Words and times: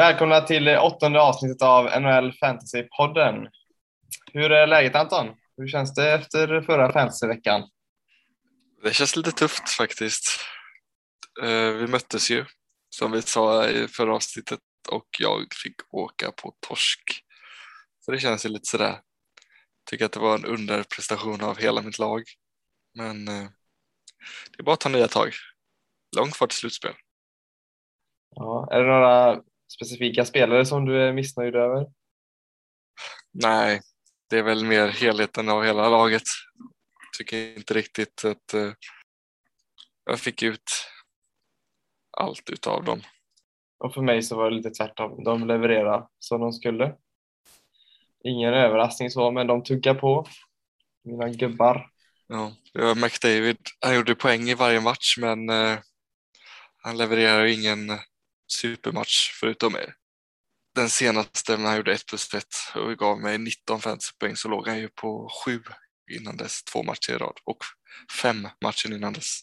Välkomna 0.00 0.40
till 0.40 0.68
åttonde 0.68 1.20
avsnittet 1.20 1.62
av 1.62 1.84
NHL 1.84 2.32
Fantasy-podden. 2.32 3.48
Hur 4.32 4.52
är 4.52 4.66
läget 4.66 4.94
Anton? 4.94 5.26
Hur 5.56 5.68
känns 5.68 5.94
det 5.94 6.12
efter 6.12 6.62
förra 6.62 6.92
fantasyveckan? 6.92 7.62
Det 8.82 8.92
känns 8.92 9.16
lite 9.16 9.32
tufft 9.32 9.70
faktiskt. 9.70 10.24
Eh, 11.42 11.70
vi 11.70 11.86
möttes 11.86 12.30
ju 12.30 12.44
som 12.90 13.12
vi 13.12 13.22
sa 13.22 13.68
i 13.68 13.88
förra 13.88 14.14
avsnittet 14.14 14.60
och 14.88 15.06
jag 15.18 15.46
fick 15.62 15.94
åka 15.94 16.32
på 16.32 16.54
torsk. 16.68 17.24
Så 18.00 18.12
det 18.12 18.18
känns 18.18 18.46
ju 18.46 18.48
lite 18.48 18.68
sådär. 18.68 19.00
Tycker 19.90 20.04
att 20.04 20.12
det 20.12 20.20
var 20.20 20.34
en 20.34 20.44
underprestation 20.44 21.42
av 21.44 21.58
hela 21.58 21.82
mitt 21.82 21.98
lag. 21.98 22.22
Men 22.94 23.28
eh, 23.28 23.48
det 24.50 24.58
är 24.58 24.62
bara 24.62 24.74
att 24.74 24.80
ta 24.80 24.88
nya 24.88 25.08
tag. 25.08 25.32
Långt 26.16 26.34
kvar 26.34 26.46
till 26.46 26.58
slutspel. 26.58 26.94
Ja, 28.36 28.68
är 28.72 28.80
det 28.80 28.86
några 28.86 29.42
specifika 29.74 30.24
spelare 30.24 30.66
som 30.66 30.84
du 30.84 31.02
är 31.02 31.12
missnöjd 31.12 31.54
över? 31.54 31.86
Nej, 33.32 33.80
det 34.30 34.38
är 34.38 34.42
väl 34.42 34.64
mer 34.64 34.88
helheten 34.88 35.48
av 35.48 35.64
hela 35.64 35.88
laget. 35.88 36.22
Tycker 37.18 37.56
inte 37.56 37.74
riktigt 37.74 38.24
att 38.24 38.54
uh, 38.54 38.72
jag 40.04 40.20
fick 40.20 40.42
ut 40.42 40.72
allt 42.18 42.50
utav 42.50 42.84
dem. 42.84 43.00
Och 43.78 43.94
för 43.94 44.02
mig 44.02 44.22
så 44.22 44.36
var 44.36 44.50
det 44.50 44.56
lite 44.56 44.70
tvärtom. 44.70 45.24
De 45.24 45.46
levererade 45.46 46.06
som 46.18 46.40
de 46.40 46.52
skulle. 46.52 46.94
Ingen 48.24 48.54
överraskning 48.54 49.10
så, 49.10 49.30
men 49.30 49.46
de 49.46 49.64
tuggar 49.64 49.94
på. 49.94 50.26
Mina 51.04 51.28
gubbar. 51.28 51.90
Ja, 52.26 52.52
det 52.72 52.82
var 52.82 52.94
McDavid. 52.94 53.58
Han 53.80 53.94
gjorde 53.94 54.14
poäng 54.14 54.48
i 54.48 54.54
varje 54.54 54.80
match, 54.80 55.18
men 55.18 55.50
uh, 55.50 55.78
han 56.82 56.96
levererar 56.96 57.44
ingen 57.44 57.98
supermatch 58.50 59.30
förutom 59.40 59.76
den 60.74 60.90
senaste 60.90 61.56
när 61.56 61.66
han 61.66 61.76
gjorde 61.76 61.92
1 61.92 62.06
plus 62.06 62.34
1 62.34 62.44
och 62.74 62.98
gav 62.98 63.20
mig 63.20 63.38
19 63.38 63.80
fantasypoäng 63.80 64.36
så 64.36 64.48
låg 64.48 64.68
han 64.68 64.78
ju 64.78 64.88
på 64.88 65.30
7 65.44 65.62
innan 66.10 66.36
dess, 66.36 66.64
två 66.64 66.82
matcher 66.82 67.12
i 67.12 67.16
rad 67.18 67.38
och 67.44 67.58
fem 68.22 68.48
matcher 68.64 68.94
innan 68.94 69.12
dess. 69.12 69.40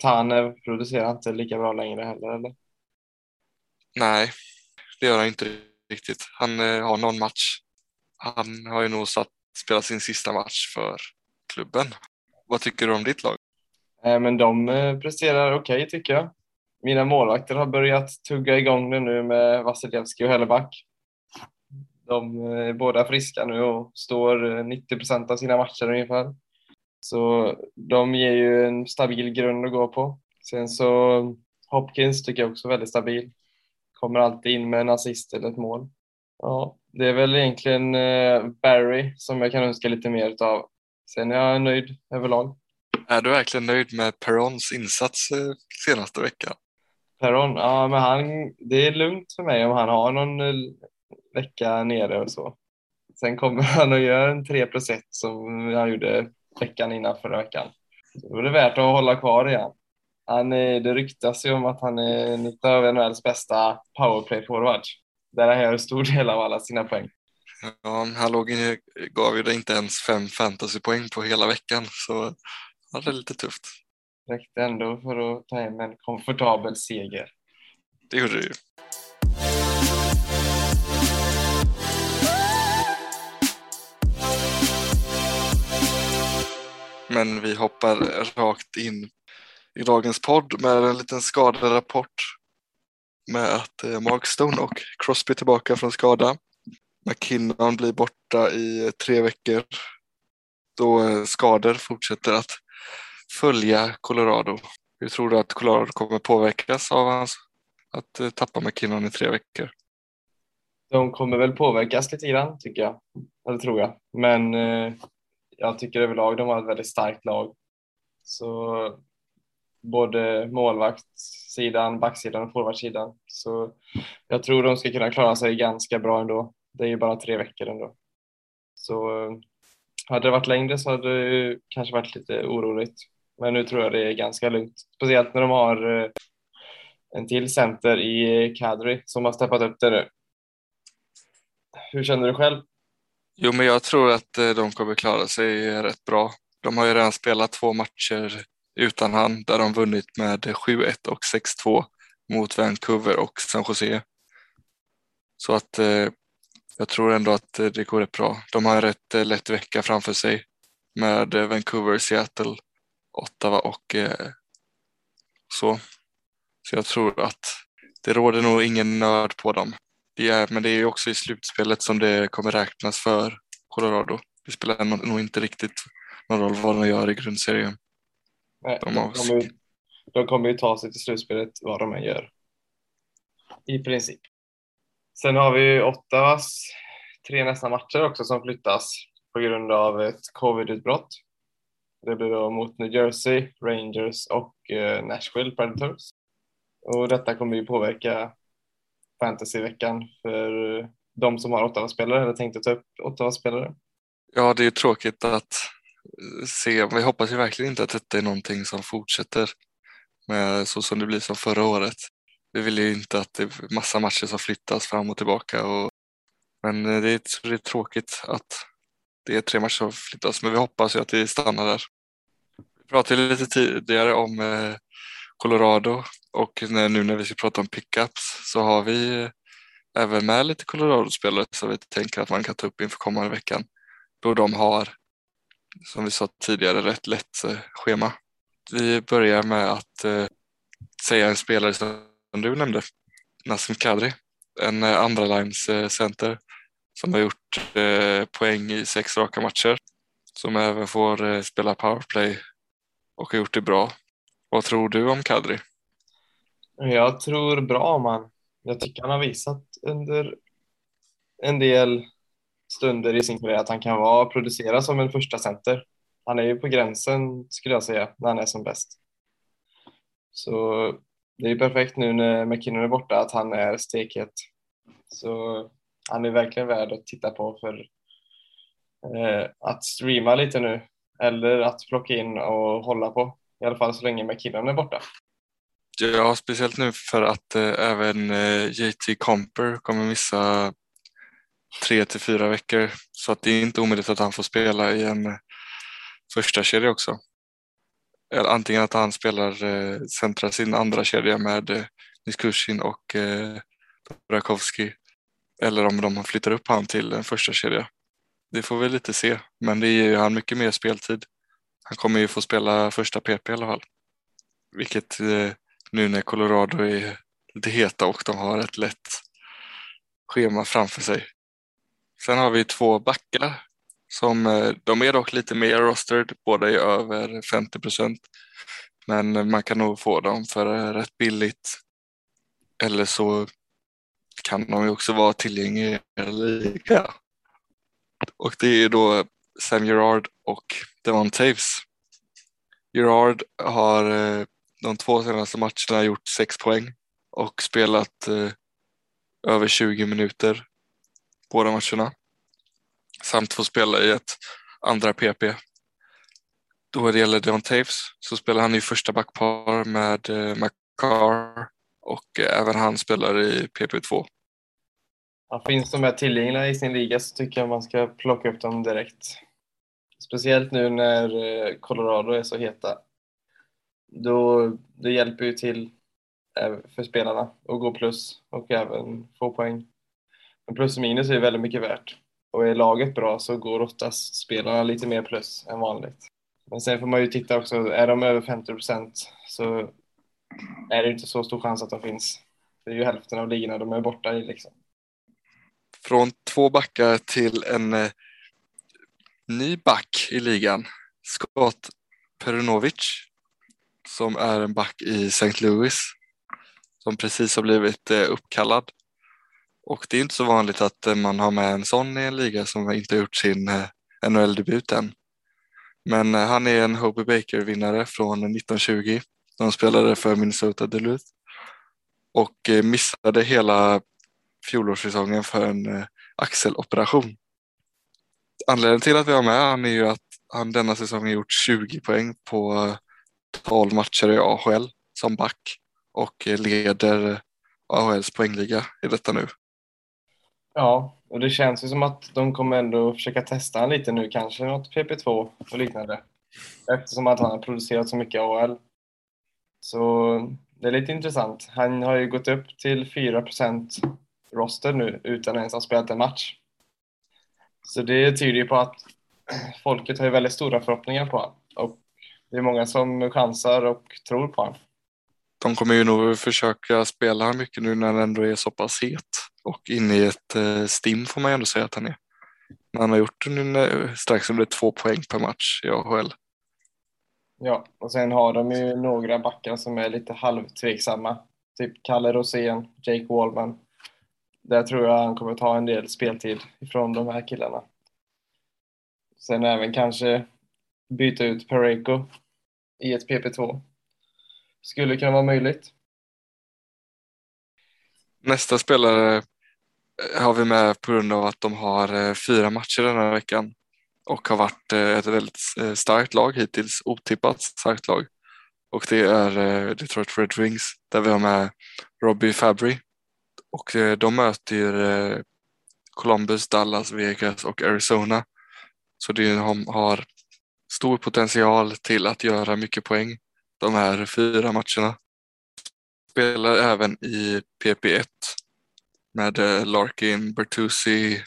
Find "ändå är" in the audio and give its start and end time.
468.18-468.54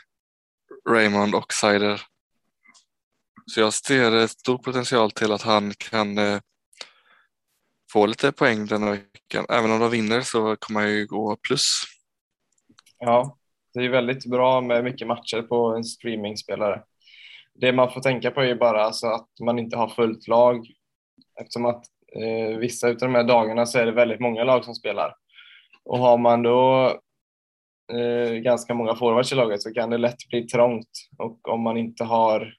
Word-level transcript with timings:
Raymond 0.90 1.36
och 1.36 1.54
Sider. 1.54 2.02
Så 3.46 3.60
jag 3.60 3.74
ser 3.74 4.28
stor 4.28 4.58
potential 4.58 5.12
till 5.12 5.32
att 5.32 5.42
han 5.42 5.74
kan 5.78 6.18
eh, 6.18 6.40
få 7.92 8.06
lite 8.06 8.32
poäng 8.32 8.66
den 8.66 8.84
här 8.84 8.92
veckan. 8.92 9.46
Även 9.50 9.72
om 9.72 9.80
de 9.80 9.92
vinner 9.92 10.22
så 10.22 10.56
kommer 10.56 10.80
han 10.80 10.90
ju 10.90 11.06
gå 11.06 11.36
plus. 11.36 11.97
Ja, 13.00 13.38
det 13.74 13.86
är 13.86 13.90
väldigt 13.90 14.26
bra 14.26 14.62
med 14.62 14.84
mycket 14.84 15.08
matcher 15.08 15.42
på 15.42 15.66
en 15.66 15.84
streamingspelare. 15.84 16.84
Det 17.54 17.74
man 17.74 17.92
får 17.92 18.02
tänka 18.02 18.32
på 18.32 18.42
är 18.42 18.56
bara 18.56 18.84
alltså 18.84 19.08
att 19.08 19.30
man 19.42 19.60
inte 19.60 19.78
har 19.78 19.88
fullt 19.88 20.28
lag 20.28 20.68
eftersom 21.40 21.66
att 21.66 21.84
eh, 22.16 22.58
vissa 22.58 22.88
av 22.88 22.98
de 22.98 23.16
här 23.16 23.24
dagarna 23.24 23.66
så 23.66 23.80
är 23.80 23.86
det 23.86 23.92
väldigt 23.92 24.20
många 24.20 24.44
lag 24.44 24.66
som 24.66 24.76
spelar. 24.76 25.16
Och 25.84 25.98
har 25.98 26.18
man 26.18 26.44
då 26.44 26.86
eh, 27.94 28.34
ganska 28.34 28.74
många 28.74 28.96
forwards 28.96 29.32
i 29.32 29.36
laget 29.36 29.62
så 29.62 29.74
kan 29.74 29.90
det 29.90 29.98
lätt 29.98 30.30
bli 30.30 30.48
trångt 30.48 30.90
och 31.18 31.48
om 31.48 31.62
man 31.62 31.78
inte 31.78 32.04
har 32.04 32.54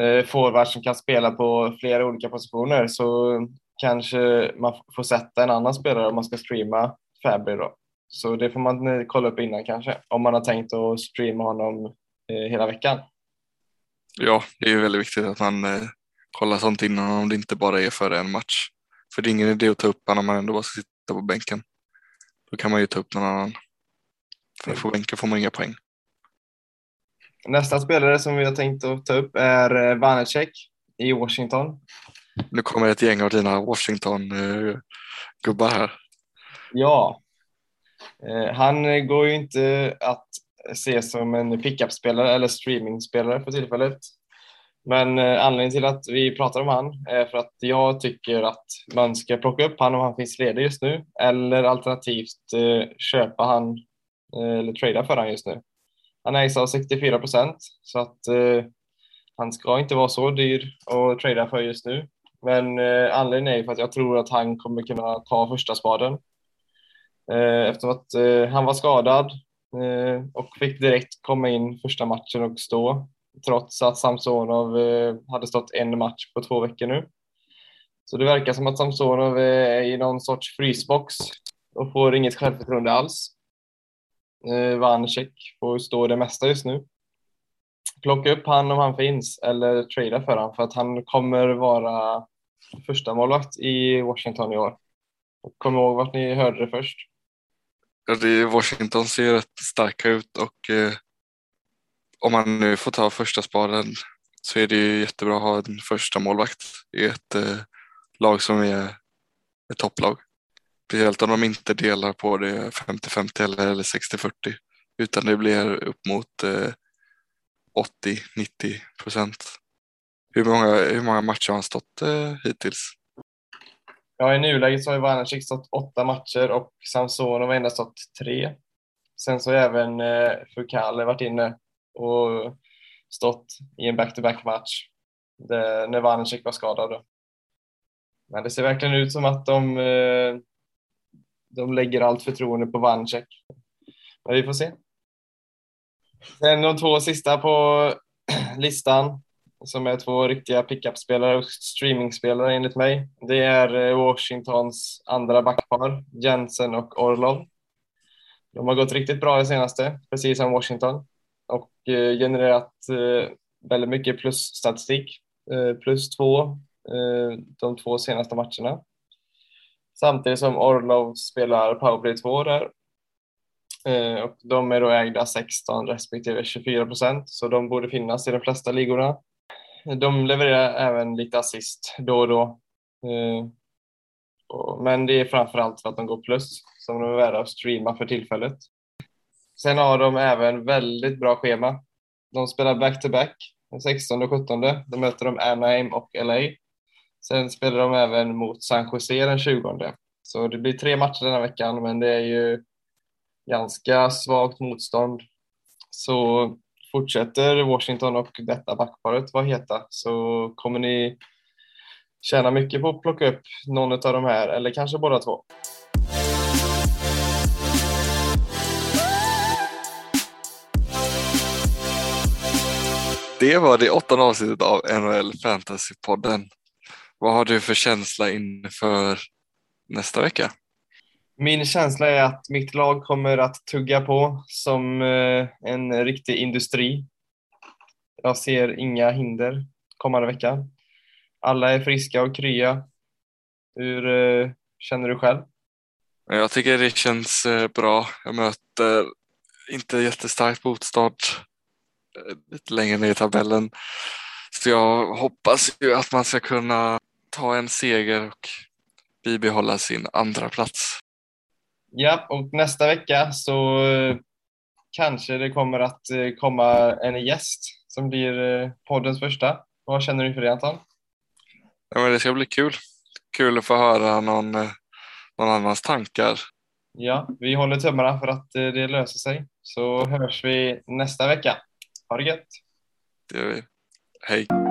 eh, 0.00 0.24
forwards 0.24 0.72
som 0.72 0.82
kan 0.82 0.94
spela 0.94 1.30
på 1.30 1.76
flera 1.80 2.06
olika 2.06 2.28
positioner 2.28 2.86
så 2.86 3.40
kanske 3.76 4.52
man 4.56 4.74
får 4.96 5.02
sätta 5.02 5.42
en 5.42 5.50
annan 5.50 5.74
spelare 5.74 6.06
om 6.06 6.14
man 6.14 6.24
ska 6.24 6.36
streama 6.36 6.96
Fabry 7.22 7.56
då. 7.56 7.74
Så 8.08 8.36
det 8.36 8.50
får 8.50 8.60
man 8.60 8.86
eh, 8.86 9.02
kolla 9.06 9.28
upp 9.28 9.38
innan 9.38 9.64
kanske, 9.64 9.98
om 10.08 10.22
man 10.22 10.34
har 10.34 10.40
tänkt 10.40 10.72
att 10.72 11.00
streama 11.00 11.44
honom 11.44 11.86
eh, 12.32 12.50
hela 12.50 12.66
veckan. 12.66 13.00
Ja, 14.20 14.42
det 14.58 14.66
är 14.66 14.70
ju 14.70 14.80
väldigt 14.80 15.00
viktigt 15.00 15.24
att 15.24 15.40
man 15.40 15.64
eh, 15.64 15.82
kollar 16.38 16.58
sånt 16.58 16.82
innan 16.82 17.10
om 17.10 17.28
det 17.28 17.34
inte 17.34 17.56
bara 17.56 17.80
är 17.80 17.90
före 17.90 18.18
en 18.18 18.30
match. 18.30 18.68
För 19.14 19.22
det 19.22 19.28
är 19.28 19.30
ingen 19.30 19.48
idé 19.48 19.68
att 19.68 19.78
ta 19.78 19.86
upp 19.86 20.08
honom 20.08 20.18
om 20.18 20.26
man 20.26 20.36
ändå 20.36 20.52
bara 20.52 20.62
ska 20.62 20.80
sitta 20.80 21.14
på 21.14 21.22
bänken. 21.22 21.62
Då 22.50 22.56
kan 22.56 22.70
man 22.70 22.80
ju 22.80 22.86
ta 22.86 23.00
upp 23.00 23.14
någon 23.14 23.24
annan. 23.24 23.52
För 24.64 24.76
på 24.76 24.90
bänken 24.90 25.18
får 25.18 25.28
man 25.28 25.38
inga 25.38 25.50
poäng. 25.50 25.74
Nästa 27.48 27.80
spelare 27.80 28.18
som 28.18 28.36
vi 28.36 28.44
har 28.44 28.54
tänkt 28.54 28.84
att 28.84 29.06
ta 29.06 29.14
upp 29.14 29.36
är 29.36 29.94
Vanecek 29.94 30.50
i 30.98 31.12
Washington. 31.12 31.80
Nu 32.50 32.62
kommer 32.62 32.88
ett 32.88 33.02
gäng 33.02 33.22
av 33.22 33.30
dina 33.30 33.60
Washington-gubbar 33.60 35.68
här. 35.68 35.92
Ja, 36.72 37.22
Eh, 38.22 38.54
han 38.54 39.06
går 39.06 39.26
ju 39.26 39.34
inte 39.34 39.96
att 40.00 40.26
se 40.74 41.02
som 41.02 41.34
en 41.34 41.62
pickup-spelare 41.62 42.34
eller 42.34 42.48
streaming-spelare 42.48 43.40
för 43.40 43.50
tillfället. 43.50 43.98
Men 44.84 45.18
eh, 45.18 45.44
anledningen 45.46 45.70
till 45.70 45.84
att 45.84 46.04
vi 46.08 46.36
pratar 46.36 46.60
om 46.60 46.68
han 46.68 47.04
är 47.08 47.24
för 47.24 47.38
att 47.38 47.52
jag 47.60 48.00
tycker 48.00 48.42
att 48.42 48.64
man 48.94 49.16
ska 49.16 49.36
plocka 49.36 49.64
upp 49.64 49.80
han 49.80 49.94
om 49.94 50.00
han 50.00 50.16
finns 50.16 50.38
ledig 50.38 50.62
just 50.62 50.82
nu 50.82 51.04
eller 51.20 51.64
alternativt 51.64 52.52
eh, 52.56 52.88
köpa 52.98 53.44
han 53.44 53.78
eller 54.60 54.72
trada 54.72 55.04
för 55.04 55.16
han 55.16 55.30
just 55.30 55.46
nu. 55.46 55.62
Han 56.24 56.36
ägs 56.36 56.56
av 56.56 56.66
64 56.66 57.18
procent 57.18 57.56
så 57.82 57.98
att 57.98 58.18
han 59.36 59.52
ska 59.52 59.78
inte 59.78 59.94
vara 59.94 60.08
så 60.08 60.30
dyr 60.30 60.64
att 60.86 61.18
trada 61.18 61.46
för 61.46 61.58
just 61.58 61.86
nu. 61.86 62.08
Men 62.42 62.78
anledningen 63.12 63.60
är 63.60 63.64
för 63.64 63.72
att 63.72 63.78
jag 63.78 63.92
tror 63.92 64.18
att 64.18 64.30
han 64.30 64.58
kommer 64.58 64.82
kunna 64.82 65.20
ta 65.20 65.48
första 65.48 65.74
spaden 65.74 66.18
Eh, 67.32 67.68
eftersom 67.68 67.90
att 67.90 68.14
eh, 68.14 68.48
han 68.48 68.64
var 68.64 68.74
skadad 68.74 69.30
eh, 69.82 70.24
och 70.34 70.56
fick 70.58 70.80
direkt 70.80 71.22
komma 71.22 71.48
in 71.48 71.78
första 71.78 72.06
matchen 72.06 72.42
och 72.42 72.60
stå 72.60 73.08
trots 73.46 73.82
att 73.82 73.98
Samsonov 73.98 74.76
hade 75.28 75.46
stått 75.46 75.74
en 75.74 75.98
match 75.98 76.32
på 76.34 76.42
två 76.42 76.60
veckor 76.60 76.86
nu. 76.86 77.08
Så 78.04 78.16
det 78.16 78.24
verkar 78.24 78.52
som 78.52 78.66
att 78.66 78.78
Samsonov 78.78 79.38
är 79.38 79.82
i 79.82 79.96
någon 79.96 80.20
sorts 80.20 80.56
frysbox 80.56 81.14
och 81.74 81.92
får 81.92 82.14
inget 82.14 82.34
självförtroende 82.34 82.92
alls. 82.92 83.28
Vanecek 84.80 85.32
får 85.60 85.78
stå 85.78 86.06
det 86.06 86.16
mesta 86.16 86.48
just 86.48 86.64
nu. 86.64 86.84
Plocka 88.02 88.32
upp 88.32 88.46
han 88.46 88.70
om 88.70 88.78
han 88.78 88.96
finns 88.96 89.38
eller 89.38 89.82
trada 89.82 90.22
för 90.22 90.36
han 90.36 90.54
för 90.54 90.62
att 90.62 90.74
han 90.74 91.04
kommer 91.04 91.48
vara 91.48 92.26
första 92.86 93.14
målvakt 93.14 93.58
i 93.58 94.00
Washington 94.00 94.52
i 94.52 94.56
år. 94.56 94.76
Kom 95.58 95.74
ihåg 95.74 95.96
vart 95.96 96.14
ni 96.14 96.34
hörde 96.34 96.64
det 96.64 96.70
först. 96.70 96.98
Alltså, 98.10 98.46
Washington 98.46 99.06
ser 99.06 99.32
rätt 99.32 99.58
starka 99.60 100.08
ut 100.08 100.38
och 100.38 100.70
eh, 100.70 100.92
om 102.20 102.32
man 102.32 102.60
nu 102.60 102.76
får 102.76 102.90
ta 102.90 103.10
första 103.10 103.42
spaden 103.42 103.94
så 104.42 104.58
är 104.58 104.66
det 104.66 104.76
ju 104.76 105.00
jättebra 105.00 105.36
att 105.36 105.42
ha 105.42 105.58
en 105.58 105.78
första 105.78 106.18
målvakt 106.18 106.64
i 106.96 107.04
ett 107.04 107.34
eh, 107.34 107.56
lag 108.18 108.42
som 108.42 108.62
är 108.62 108.96
ett 109.72 109.78
topplag. 109.78 110.18
Speciellt 110.88 111.22
om 111.22 111.30
de 111.30 111.44
inte 111.44 111.74
delar 111.74 112.12
på 112.12 112.38
det 112.38 112.70
50-50 112.70 113.42
eller, 113.42 113.66
eller 113.66 113.82
60-40 113.82 114.30
utan 114.98 115.24
det 115.24 115.36
blir 115.36 115.84
upp 115.84 116.06
mot 116.08 116.42
eh, 116.42 116.72
80-90 118.04 118.80
procent. 119.02 119.44
Hur 120.34 120.44
många, 120.44 120.74
hur 120.74 121.02
många 121.02 121.20
matcher 121.20 121.48
har 121.48 121.54
han 121.54 121.62
stått 121.62 122.02
eh, 122.02 122.34
hittills? 122.44 122.92
Ja, 124.18 124.34
i 124.34 124.38
nuläget 124.38 124.84
så 124.84 124.90
har 124.90 124.98
Vanacek 124.98 125.44
stått 125.44 125.68
åtta 125.72 126.04
matcher 126.04 126.50
och 126.50 126.72
Samsonov 126.92 127.48
har 127.48 127.54
endast 127.54 127.76
stått 127.76 127.94
tre. 128.20 128.54
Sen 129.20 129.40
så 129.40 129.50
har 129.50 129.56
även 129.56 130.00
eh, 130.00 130.32
Fukale 130.54 131.04
varit 131.04 131.20
inne 131.20 131.58
och 131.94 132.56
stått 133.08 133.46
i 133.76 133.88
en 133.88 133.96
back-to-back 133.96 134.44
match 134.44 134.88
när 135.88 136.00
Vanacek 136.00 136.44
var 136.44 136.52
skadad. 136.52 137.04
Men 138.28 138.44
det 138.44 138.50
ser 138.50 138.62
verkligen 138.62 138.94
ut 138.94 139.12
som 139.12 139.24
att 139.24 139.46
de, 139.46 139.78
eh, 139.78 140.36
de 141.48 141.72
lägger 141.72 142.00
allt 142.00 142.22
förtroende 142.22 142.66
på 142.66 142.78
Vanacek. 142.78 143.26
Men 144.24 144.34
vi 144.34 144.42
får 144.42 144.52
se. 144.52 144.72
Sen 146.38 146.62
de 146.62 146.76
två 146.76 147.00
sista 147.00 147.38
på 147.38 147.94
listan 148.58 149.22
som 149.64 149.86
är 149.86 149.96
två 149.96 150.28
riktiga 150.28 150.62
pickup-spelare 150.62 151.36
och 151.36 151.44
streamingspelare 151.44 152.54
enligt 152.54 152.76
mig. 152.76 153.08
Det 153.28 153.38
är 153.38 153.74
eh, 153.74 153.96
Washingtons 153.96 155.02
andra 155.06 155.42
backpar, 155.42 156.04
Jensen 156.12 156.74
och 156.74 157.02
Orlov. 157.02 157.46
De 158.52 158.68
har 158.68 158.74
gått 158.74 158.92
riktigt 158.92 159.20
bra 159.20 159.38
det 159.38 159.46
senaste, 159.46 160.00
precis 160.10 160.38
som 160.38 160.52
Washington 160.52 161.06
och 161.46 161.70
eh, 161.88 162.18
genererat 162.18 162.72
eh, 162.90 163.30
väldigt 163.70 163.90
mycket 163.90 164.18
plusstatistik. 164.18 165.22
Plus 165.82 166.10
två 166.10 166.58
de 167.60 167.76
två 167.76 167.98
senaste 167.98 168.34
matcherna. 168.34 168.80
Samtidigt 169.94 170.38
som 170.38 170.56
Orlov 170.56 171.14
spelar 171.14 171.74
powerplay 171.74 172.16
2 172.16 172.44
där. 172.44 172.70
Och 174.24 174.36
de 174.42 174.72
är 174.72 174.80
då 174.80 174.90
ägda 174.90 175.26
16 175.26 175.86
respektive 175.86 176.44
24 176.44 176.86
procent, 176.86 177.28
så 177.28 177.48
de 177.48 177.68
borde 177.68 177.88
finnas 177.88 178.28
i 178.28 178.30
de 178.30 178.40
flesta 178.40 178.72
ligorna. 178.72 179.16
De 179.94 180.26
levererar 180.26 180.74
även 180.74 181.16
lite 181.16 181.38
assist 181.38 181.96
då 181.98 182.18
och 182.18 182.28
då. 182.28 182.42
Eh, 183.06 183.46
men 184.82 185.06
det 185.06 185.20
är 185.20 185.24
framför 185.24 185.58
allt 185.58 185.80
för 185.80 185.88
att 185.88 185.96
de 185.96 186.06
går 186.06 186.22
plus 186.22 186.62
som 186.78 187.00
de 187.00 187.10
är 187.10 187.16
värda 187.16 187.40
att 187.40 187.48
streama 187.48 187.96
för 187.96 188.06
tillfället. 188.06 188.58
Sen 189.62 189.78
har 189.78 189.98
de 189.98 190.16
även 190.16 190.64
väldigt 190.64 191.20
bra 191.20 191.36
schema. 191.36 191.84
De 192.32 192.46
spelar 192.46 192.74
back-to-back 192.74 193.36
den 193.70 193.80
16 193.80 194.22
och 194.22 194.30
17. 194.30 194.60
Då 194.86 194.98
möter 194.98 195.24
de 195.24 195.38
Anaheim 195.38 195.92
och 195.92 196.10
LA. 196.24 196.40
Sen 197.28 197.50
spelar 197.50 197.78
de 197.78 197.94
även 197.94 198.36
mot 198.36 198.62
San 198.62 198.88
Jose 198.92 199.26
den 199.26 199.38
20. 199.38 199.92
Så 200.22 200.48
det 200.48 200.58
blir 200.58 200.72
tre 200.72 200.96
matcher 200.96 201.24
den 201.24 201.32
här 201.32 201.40
veckan, 201.40 201.82
men 201.82 202.00
det 202.00 202.14
är 202.14 202.20
ju 202.20 202.64
ganska 203.50 204.10
svagt 204.10 204.60
motstånd. 204.60 205.22
Så 205.90 206.46
fortsätter 206.96 207.62
Washington 207.62 208.16
och 208.16 208.30
detta 208.38 208.76
backparet 208.76 209.32
vara 209.32 209.44
heta 209.44 209.86
så 209.90 210.52
kommer 210.56 210.78
ni 210.78 211.18
tjäna 212.22 212.50
mycket 212.50 212.80
på 212.80 212.88
att 212.88 213.02
plocka 213.02 213.28
upp 213.28 213.40
någon 213.66 213.92
av 213.92 213.98
de 214.12 214.24
här 214.24 214.48
eller 214.48 214.74
kanske 214.74 214.98
båda 214.98 215.18
två. 215.18 215.44
Det 223.40 223.58
var 223.58 223.78
det 223.78 223.90
åttonde 223.90 224.24
avsnittet 224.24 224.62
av 224.62 224.80
NHL 225.00 225.32
Fantasy-podden. 225.32 226.48
Vad 227.18 227.32
har 227.32 227.44
du 227.44 227.60
för 227.60 227.74
känsla 227.74 228.30
inför 228.30 229.18
nästa 229.88 230.20
vecka? 230.22 230.50
Min 231.38 231.64
känsla 231.64 232.08
är 232.08 232.22
att 232.22 232.48
mitt 232.48 232.74
lag 232.74 233.04
kommer 233.04 233.38
att 233.38 233.66
tugga 233.66 234.00
på 234.00 234.44
som 234.46 235.02
eh, 235.02 235.48
en 235.60 236.04
riktig 236.04 236.36
industri. 236.36 237.04
Jag 238.22 238.36
ser 238.36 238.78
inga 238.78 239.10
hinder 239.10 239.66
kommande 239.96 240.26
vecka. 240.26 240.58
Alla 241.40 241.72
är 241.72 241.80
friska 241.80 242.22
och 242.22 242.36
krya. 242.36 242.82
Hur 243.74 244.08
eh, 244.08 244.50
känner 244.78 245.08
du 245.08 245.18
själv? 245.18 245.42
Jag 246.26 246.50
tycker 246.50 246.78
det 246.78 246.96
känns 246.96 247.46
eh, 247.46 247.68
bra. 247.68 248.06
Jag 248.24 248.34
möter 248.34 249.04
inte 249.72 249.98
jättestarkt 249.98 250.64
motstånd 250.64 251.16
lite 252.50 252.74
längre 252.74 252.98
ner 252.98 253.10
i 253.10 253.14
tabellen. 253.14 253.70
Så 254.50 254.70
jag 254.70 255.14
hoppas 255.14 255.76
ju 255.80 255.94
att 255.94 256.12
man 256.12 256.24
ska 256.24 256.40
kunna 256.40 257.00
ta 257.30 257.56
en 257.56 257.68
seger 257.68 258.26
och 258.26 258.48
bibehålla 259.24 259.78
sin 259.78 260.06
andra 260.12 260.48
plats. 260.48 261.00
Ja, 261.98 262.26
och 262.28 262.52
nästa 262.52 262.86
vecka 262.86 263.32
så 263.32 263.84
eh, 263.86 264.16
kanske 264.90 265.38
det 265.38 265.50
kommer 265.50 265.80
att 265.80 266.10
eh, 266.10 266.34
komma 266.40 266.92
en 266.92 267.26
gäst 267.26 267.60
som 267.88 268.08
blir 268.08 268.40
eh, 268.40 268.70
poddens 268.88 269.20
första. 269.20 269.60
Vad 269.84 270.02
känner 270.02 270.24
du 270.24 270.34
för 270.34 270.40
det 270.40 270.52
Anton? 270.52 270.78
Ja, 271.94 272.00
men 272.00 272.12
det 272.12 272.20
ska 272.20 272.32
bli 272.32 272.46
kul. 272.46 272.72
Kul 273.36 273.58
att 273.58 273.64
få 273.64 273.76
höra 273.76 274.20
någon, 274.20 274.52
någon 275.38 275.48
annans 275.48 275.82
tankar. 275.82 276.38
Ja, 276.92 277.28
vi 277.40 277.54
håller 277.54 277.76
tummarna 277.76 278.20
för 278.20 278.26
att 278.26 278.50
det 278.52 278.88
löser 278.88 279.18
sig. 279.18 279.46
Så 279.62 280.06
hörs 280.06 280.44
vi 280.44 280.82
nästa 280.86 281.28
vecka. 281.28 281.56
Ha 282.08 282.16
det 282.16 282.24
gött! 282.24 282.46
Det 283.32 283.38
gör 283.38 283.46
vi. 283.46 283.62
Hej! 284.20 284.65